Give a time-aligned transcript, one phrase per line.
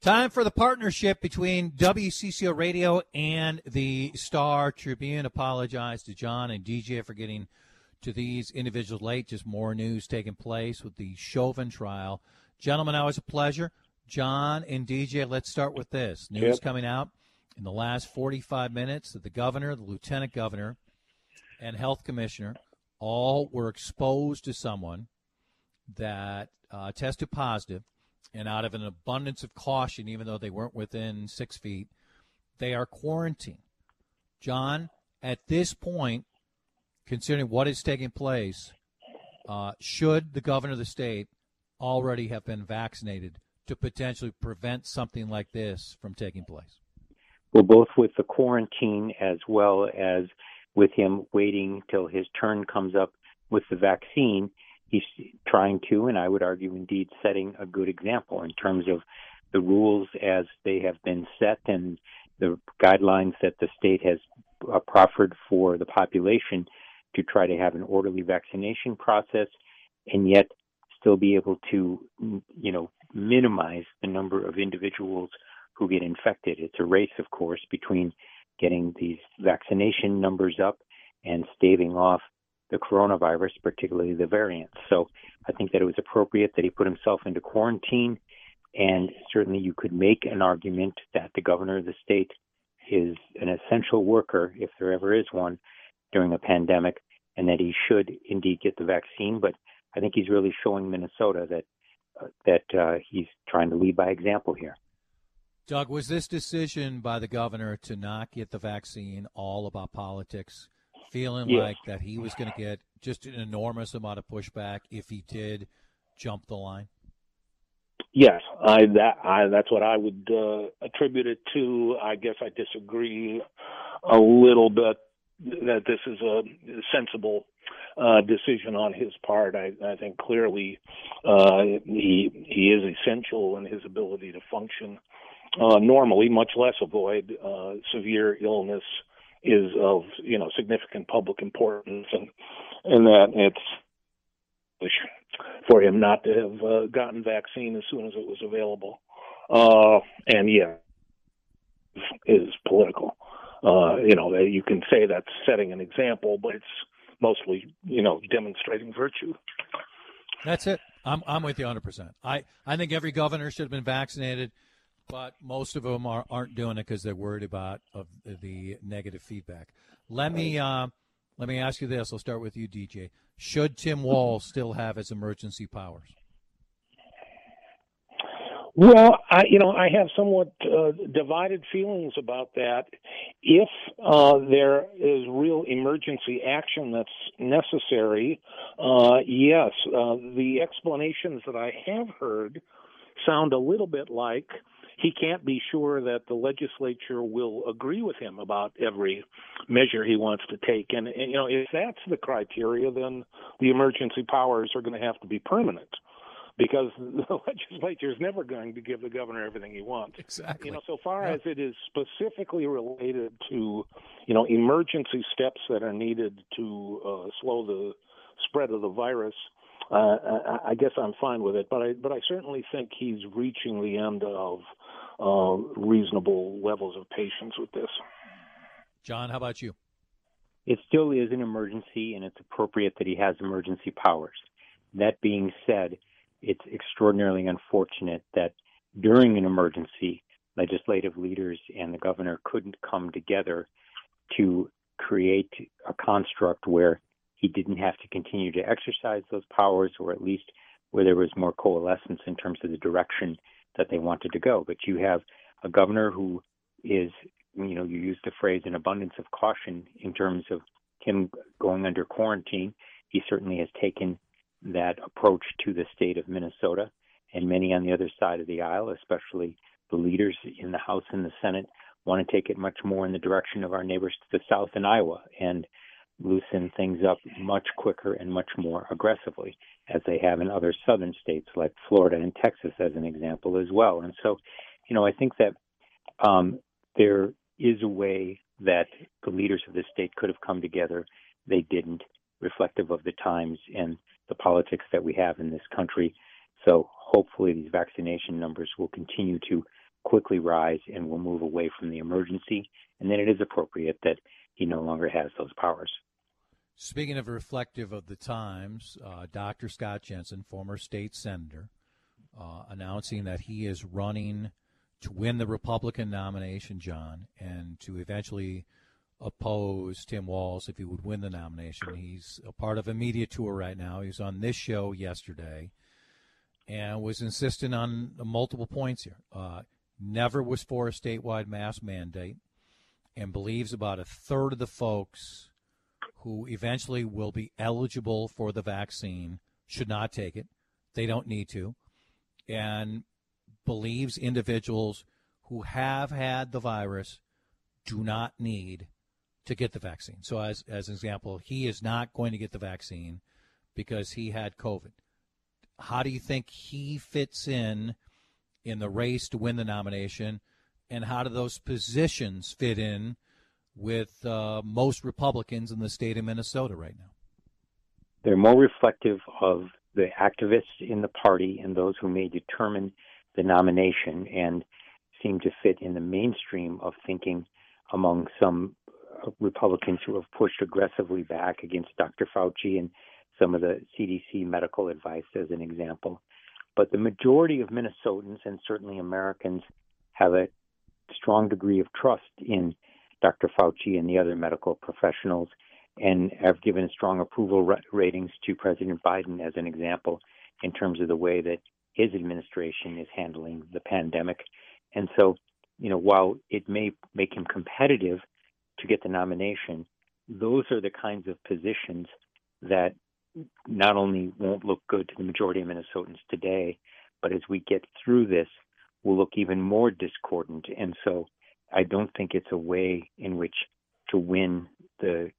[0.00, 5.26] Time for the partnership between WCCO Radio and the Star Tribune.
[5.26, 7.48] Apologize to John and DJ for getting
[8.02, 9.26] to these individuals late.
[9.26, 12.22] Just more news taking place with the Chauvin trial.
[12.60, 13.72] Gentlemen, always a pleasure.
[14.06, 16.28] John and DJ, let's start with this.
[16.30, 16.60] News yep.
[16.62, 17.08] coming out
[17.56, 20.76] in the last 45 minutes that the governor, the lieutenant governor,
[21.60, 22.54] and health commissioner
[23.00, 25.08] all were exposed to someone
[25.96, 27.82] that uh, tested positive–
[28.34, 31.88] and out of an abundance of caution, even though they weren't within six feet,
[32.58, 33.58] they are quarantined.
[34.40, 34.90] John,
[35.22, 36.24] at this point,
[37.06, 38.72] considering what is taking place,
[39.48, 41.28] uh, should the governor of the state
[41.80, 46.80] already have been vaccinated to potentially prevent something like this from taking place?
[47.52, 50.24] Well, both with the quarantine as well as
[50.74, 53.12] with him waiting till his turn comes up
[53.50, 54.50] with the vaccine,
[54.90, 55.02] he's
[55.46, 59.00] trying to, and I would argue indeed setting a good example in terms of
[59.52, 61.98] the rules as they have been set and
[62.38, 64.18] the guidelines that the state has
[64.72, 66.66] uh, proffered for the population
[67.16, 69.48] to try to have an orderly vaccination process
[70.08, 70.46] and yet
[71.00, 71.98] still be able to,
[72.60, 75.30] you know, minimize the number of individuals
[75.72, 76.58] who get infected.
[76.58, 78.12] It's a race, of course, between
[78.60, 80.78] getting these vaccination numbers up
[81.24, 82.20] and staving off
[82.70, 84.74] the coronavirus, particularly the variants.
[84.88, 85.08] So
[85.48, 88.18] I think that it was appropriate that he put himself into quarantine.
[88.74, 92.30] And certainly you could make an argument that the governor of the state
[92.90, 95.58] is an essential worker, if there ever is one,
[96.12, 96.98] during a pandemic,
[97.36, 99.40] and that he should indeed get the vaccine.
[99.40, 99.54] But
[99.96, 101.64] I think he's really showing Minnesota that
[102.20, 104.76] uh, that uh, he's trying to lead by example here.
[105.66, 110.68] Doug, was this decision by the governor to not get the vaccine all about politics?
[111.10, 115.08] Feeling like that he was going to get just an enormous amount of pushback if
[115.08, 115.68] he did
[116.16, 116.88] jump the line?
[118.12, 121.96] Yes, I that I that's what I would uh, attribute it to.
[122.02, 123.42] I guess I disagree
[124.02, 124.96] a little bit
[125.40, 126.42] that this is a
[126.92, 127.46] sensible
[127.96, 129.54] uh, decision on his part.
[129.54, 130.78] I, I think clearly
[131.24, 134.98] uh, he he is essential in his ability to function
[135.60, 138.82] uh, normally, much less avoid uh, severe illness
[139.42, 142.28] is of you know significant public importance, and
[142.84, 144.92] and that it's
[145.68, 149.00] for him not to have uh, gotten vaccine as soon as it was available.
[149.50, 150.74] Uh, and yeah,
[152.26, 153.16] is political.
[153.62, 156.64] Uh, you know, you can say that's setting an example, but it's
[157.20, 159.34] mostly, you know, demonstrating virtue.
[160.44, 160.80] That's it.
[161.04, 161.80] I'm I'm with you 100.
[161.80, 164.52] percent I I think every governor should have been vaccinated
[165.08, 169.22] but most of them are, aren't doing it because they're worried about of the negative
[169.22, 169.68] feedback.
[170.08, 170.88] Let me uh,
[171.38, 172.12] let me ask you this.
[172.12, 173.10] I'll start with you, DJ.
[173.36, 176.08] Should Tim Walz still have his emergency powers?
[178.74, 182.84] Well, I, you know, I have somewhat uh, divided feelings about that.
[183.42, 183.68] If
[184.00, 187.08] uh, there is real emergency action that's
[187.40, 188.40] necessary,
[188.78, 192.62] uh, yes, uh, the explanations that I have heard
[193.26, 194.48] sound a little bit like
[194.98, 199.24] he can't be sure that the legislature will agree with him about every
[199.68, 200.86] measure he wants to take.
[200.90, 203.24] And, and you know, if that's the criteria, then
[203.60, 205.88] the emergency powers are going to have to be permanent
[206.58, 210.16] because the legislature is never going to give the governor everything he wants.
[210.18, 210.66] Exactly.
[210.66, 211.34] You know, so far yeah.
[211.34, 213.86] as it is specifically related to,
[214.26, 217.92] you know, emergency steps that are needed to uh, slow the
[218.48, 219.34] spread of the virus,
[219.90, 221.68] uh, I guess I'm fine with it.
[221.70, 224.60] But I, but I certainly think he's reaching the end of
[225.20, 227.90] uh, reasonable levels of patience with this.
[229.04, 229.74] John, how about you?
[230.66, 234.36] It still is an emergency, and it's appropriate that he has emergency powers.
[234.94, 235.96] That being said,
[236.42, 238.52] it's extraordinarily unfortunate that
[239.00, 240.22] during an emergency,
[240.56, 243.68] legislative leaders and the governor couldn't come together
[244.36, 245.50] to create
[245.88, 247.00] a construct where
[247.38, 250.44] he didn't have to continue to exercise those powers, or at least
[250.90, 253.36] where there was more coalescence in terms of the direction
[253.76, 254.64] that they wanted to go.
[254.66, 255.22] But you have
[255.62, 256.42] a governor who
[256.84, 257.10] is,
[257.54, 260.60] you know, you used the phrase an abundance of caution in terms of
[261.00, 261.30] him
[261.60, 262.74] going under quarantine.
[263.08, 264.18] He certainly has taken
[264.62, 266.90] that approach to the state of Minnesota,
[267.34, 269.56] and many on the other side of the aisle, especially
[269.90, 271.66] the leaders in the House and the Senate,
[272.04, 274.70] want to take it much more in the direction of our neighbors to the south
[274.74, 275.66] in Iowa and
[276.20, 279.56] loosen things up much quicker and much more aggressively
[279.88, 283.68] as they have in other southern states like Florida and Texas, as an example, as
[283.72, 284.02] well.
[284.02, 284.36] And so,
[284.88, 285.54] you know, I think that
[286.26, 286.58] um,
[286.96, 288.86] there is a way that
[289.24, 291.06] the leaders of the state could have come together.
[291.46, 292.02] They didn't,
[292.40, 293.96] reflective of the times and
[294.28, 296.14] the politics that we have in this country.
[296.64, 299.64] So hopefully these vaccination numbers will continue to
[300.04, 302.70] quickly rise and will move away from the emergency.
[303.00, 304.18] And then it is appropriate that
[304.54, 305.90] he no longer has those powers.
[306.80, 309.68] Speaking of reflective of the times, uh, Dr.
[309.68, 311.70] Scott Jensen, former state senator,
[312.40, 314.52] uh, announcing that he is running
[315.00, 318.64] to win the Republican nomination, John, and to eventually
[319.20, 321.96] oppose Tim Walz if he would win the nomination.
[321.96, 324.00] He's a part of a media tour right now.
[324.00, 325.72] He was on this show yesterday
[326.68, 329.16] and was insisting on multiple points here.
[329.32, 329.62] Uh,
[329.98, 332.36] never was for a statewide mask mandate
[333.16, 335.48] and believes about a third of the folks
[336.18, 340.46] who eventually will be eligible for the vaccine should not take it.
[340.94, 341.74] They don't need to.
[342.48, 343.04] And
[343.64, 345.04] believes individuals
[345.48, 347.20] who have had the virus
[347.86, 348.88] do not need
[349.46, 350.22] to get the vaccine.
[350.22, 353.20] So, as, as an example, he is not going to get the vaccine
[353.74, 354.92] because he had COVID.
[355.78, 357.94] How do you think he fits in
[358.64, 360.40] in the race to win the nomination?
[360.90, 363.16] And how do those positions fit in
[363.78, 367.10] with uh, most Republicans in the state of Minnesota right now?
[368.24, 372.92] They're more reflective of the activists in the party and those who may determine
[373.36, 374.64] the nomination and
[375.22, 377.46] seem to fit in the mainstream of thinking
[377.92, 378.74] among some
[379.26, 382.28] uh, Republicans who have pushed aggressively back against Dr.
[382.34, 382.90] Fauci and
[383.38, 386.20] some of the CDC medical advice, as an example.
[386.76, 389.62] But the majority of Minnesotans and certainly Americans
[390.12, 390.48] have a
[391.14, 392.74] strong degree of trust in
[393.22, 393.50] Dr.
[393.58, 395.48] Fauci and the other medical professionals,
[395.98, 400.20] and have given strong approval ratings to President Biden as an example
[400.62, 401.58] in terms of the way that
[401.92, 404.38] his administration is handling the pandemic.
[404.94, 405.34] And so,
[405.78, 408.20] you know, while it may make him competitive
[408.78, 409.84] to get the nomination,
[410.28, 412.06] those are the kinds of positions
[412.62, 412.94] that
[413.66, 416.78] not only won't look good to the majority of Minnesotans today,
[417.22, 418.48] but as we get through this,
[419.02, 420.66] will look even more discordant.
[420.76, 421.26] And so
[421.72, 423.54] I don't think it's a way in which
[424.10, 424.66] to win
[425.00, 425.30] the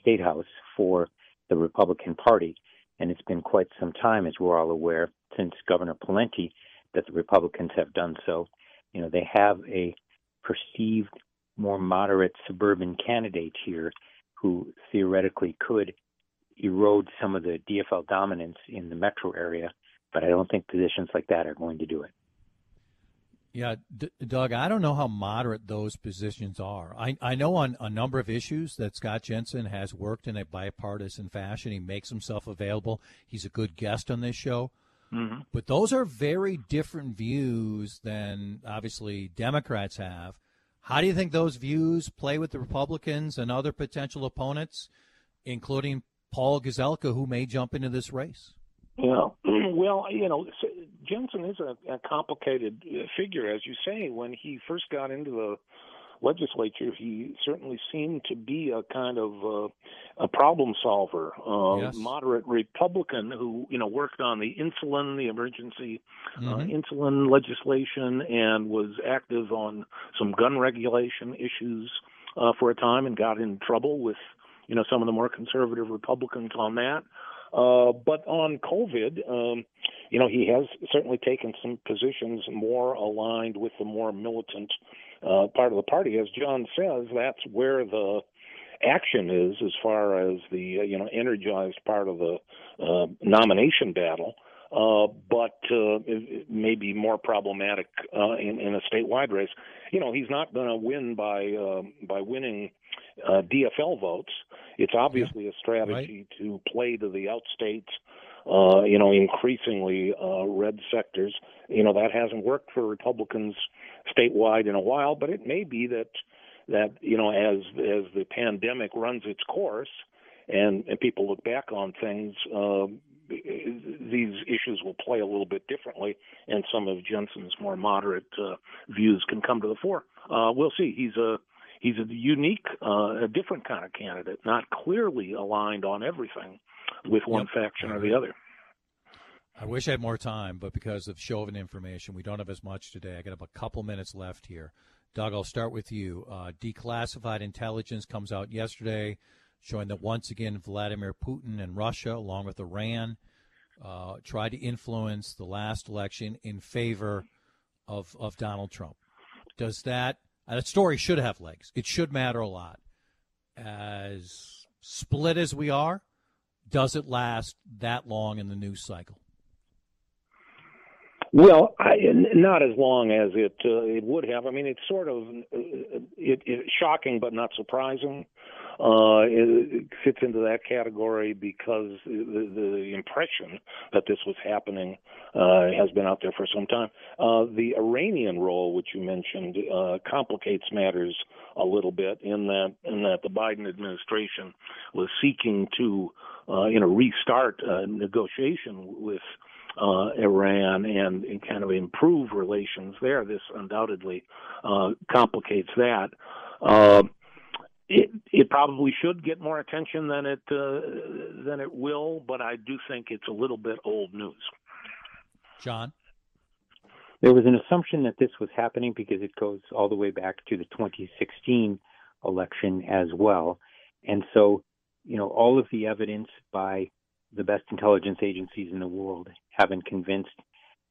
[0.00, 1.08] state house for
[1.48, 2.54] the Republican Party.
[2.98, 6.50] And it's been quite some time, as we're all aware, since Governor Pawlenty
[6.94, 8.46] that the Republicans have done so.
[8.92, 9.94] You know, they have a
[10.44, 11.10] perceived
[11.56, 13.92] more moderate suburban candidate here
[14.34, 15.92] who theoretically could
[16.58, 19.72] erode some of the DFL dominance in the metro area,
[20.12, 22.10] but I don't think positions like that are going to do it.
[23.52, 26.94] Yeah, D- Doug, I don't know how moderate those positions are.
[26.98, 30.44] I, I know on a number of issues that Scott Jensen has worked in a
[30.44, 31.70] bipartisan fashion.
[31.70, 33.02] He makes himself available.
[33.26, 34.70] He's a good guest on this show.
[35.12, 35.40] Mm-hmm.
[35.52, 40.36] But those are very different views than obviously Democrats have.
[40.80, 44.88] How do you think those views play with the Republicans and other potential opponents,
[45.44, 46.02] including
[46.32, 48.54] Paul Gazelka, who may jump into this race?
[48.96, 50.46] Yeah, well, you know,
[51.12, 54.08] Jensen is a, a complicated uh, figure, as you say.
[54.08, 55.56] When he first got into the
[56.22, 59.68] legislature, he certainly seemed to be a kind of uh,
[60.18, 61.94] a problem solver, uh, yes.
[61.96, 66.00] moderate Republican who you know worked on the insulin, the emergency
[66.38, 66.48] uh, mm-hmm.
[66.48, 69.84] uh, insulin legislation, and was active on
[70.18, 71.90] some gun regulation issues
[72.36, 74.16] uh, for a time, and got in trouble with
[74.68, 77.02] you know some of the more conservative Republicans on that.
[77.52, 79.64] Uh, but on COVID, um,
[80.10, 84.72] you know, he has certainly taken some positions more aligned with the more militant
[85.22, 86.18] uh, part of the party.
[86.18, 88.20] As John says, that's where the
[88.82, 92.36] action is as far as the uh, you know energized part of the
[92.82, 94.34] uh, nomination battle.
[94.72, 99.50] Uh, but uh, it, it may be more problematic uh, in, in a statewide race.
[99.92, 102.70] You know, he's not going to win by uh, by winning
[103.26, 104.32] uh, DFL votes.
[104.78, 106.38] It's obviously a strategy right.
[106.38, 107.84] to play to the outstates,
[108.46, 111.34] uh, you know, increasingly uh, red sectors.
[111.68, 113.54] You know, that hasn't worked for Republicans
[114.16, 116.08] statewide in a while, but it may be that
[116.68, 119.90] that you know, as as the pandemic runs its course,
[120.48, 122.34] and and people look back on things.
[122.54, 122.86] Uh,
[123.28, 126.16] these issues will play a little bit differently,
[126.48, 128.56] and some of Jensen's more moderate uh,
[128.88, 130.04] views can come to the fore.
[130.30, 130.92] Uh, we'll see.
[130.94, 131.38] He's a
[131.82, 136.60] he's a unique, uh, a different kind of candidate, not clearly aligned on everything
[137.04, 137.64] with one yep.
[137.64, 138.32] faction or the other.
[139.60, 142.48] I wish I had more time, but because of show of information, we don't have
[142.48, 143.16] as much today.
[143.18, 144.72] I got about a couple minutes left here.
[145.14, 146.24] Doug, I'll start with you.
[146.30, 149.18] Uh, declassified intelligence comes out yesterday
[149.60, 153.16] showing that once again Vladimir Putin and Russia, along with Iran,
[153.84, 157.24] uh, tried to influence the last election in favor
[157.86, 158.96] of, of Donald Trump.
[159.58, 160.16] Does that
[160.48, 161.72] uh, that story should have legs.
[161.74, 162.80] It should matter a lot.
[163.56, 166.02] As split as we are,
[166.68, 169.21] does it last that long in the news cycle?
[171.32, 171.96] Well, I,
[172.34, 174.44] not as long as it uh, it would have.
[174.46, 178.26] I mean, it's sort of uh, it, it shocking but not surprising.
[178.80, 183.60] Uh, it, fits into that category because the, the impression
[183.92, 184.96] that this was happening
[185.34, 186.88] uh, has been out there for some time.
[187.18, 191.14] Uh, the Iranian role, which you mentioned, uh, complicates matters
[191.56, 194.52] a little bit in that in that the Biden administration
[194.94, 196.10] was seeking to,
[196.48, 199.22] uh, you know, restart uh, negotiation with
[199.80, 203.24] uh, Iran and, and, kind of improve relations there.
[203.24, 204.24] This undoubtedly
[204.64, 206.10] uh, complicates that.
[206.60, 207.04] Uh,
[207.88, 210.80] it, it probably should get more attention than it uh,
[211.44, 214.42] than it will, but I do think it's a little bit old news.
[215.60, 215.92] John,
[217.20, 220.44] there was an assumption that this was happening because it goes all the way back
[220.46, 221.78] to the 2016
[222.24, 223.58] election as well,
[224.06, 224.62] and so
[225.04, 226.90] you know all of the evidence by
[227.34, 230.30] the best intelligence agencies in the world haven't convinced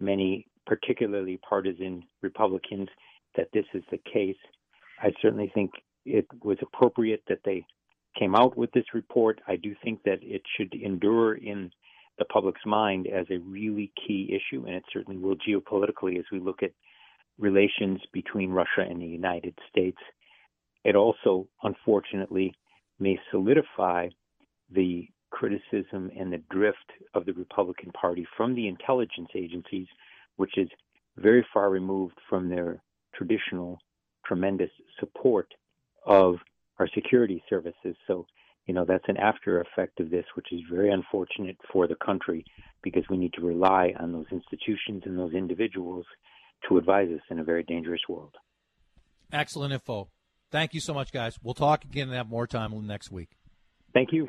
[0.00, 2.88] many, particularly partisan Republicans,
[3.36, 4.36] that this is the case.
[5.00, 5.70] I certainly think
[6.04, 7.64] it was appropriate that they
[8.18, 9.40] came out with this report.
[9.46, 11.70] I do think that it should endure in
[12.18, 16.40] the public's mind as a really key issue, and it certainly will geopolitically as we
[16.40, 16.72] look at
[17.38, 19.98] relations between Russia and the United States.
[20.84, 22.54] It also, unfortunately,
[22.98, 24.08] may solidify
[24.70, 29.86] the criticism and the drift of the Republican Party from the intelligence agencies,
[30.36, 30.68] which is
[31.16, 32.82] very far removed from their
[33.14, 33.78] traditional
[34.24, 35.48] tremendous support
[36.04, 36.36] of
[36.78, 37.96] our security services.
[38.06, 38.26] So,
[38.66, 42.44] you know, that's an after effect of this, which is very unfortunate for the country
[42.82, 46.04] because we need to rely on those institutions and those individuals
[46.68, 48.34] to advise us in a very dangerous world.
[49.32, 50.08] Excellent info.
[50.50, 51.38] Thank you so much, guys.
[51.42, 53.30] We'll talk again and have more time next week.
[53.92, 54.28] Thank you.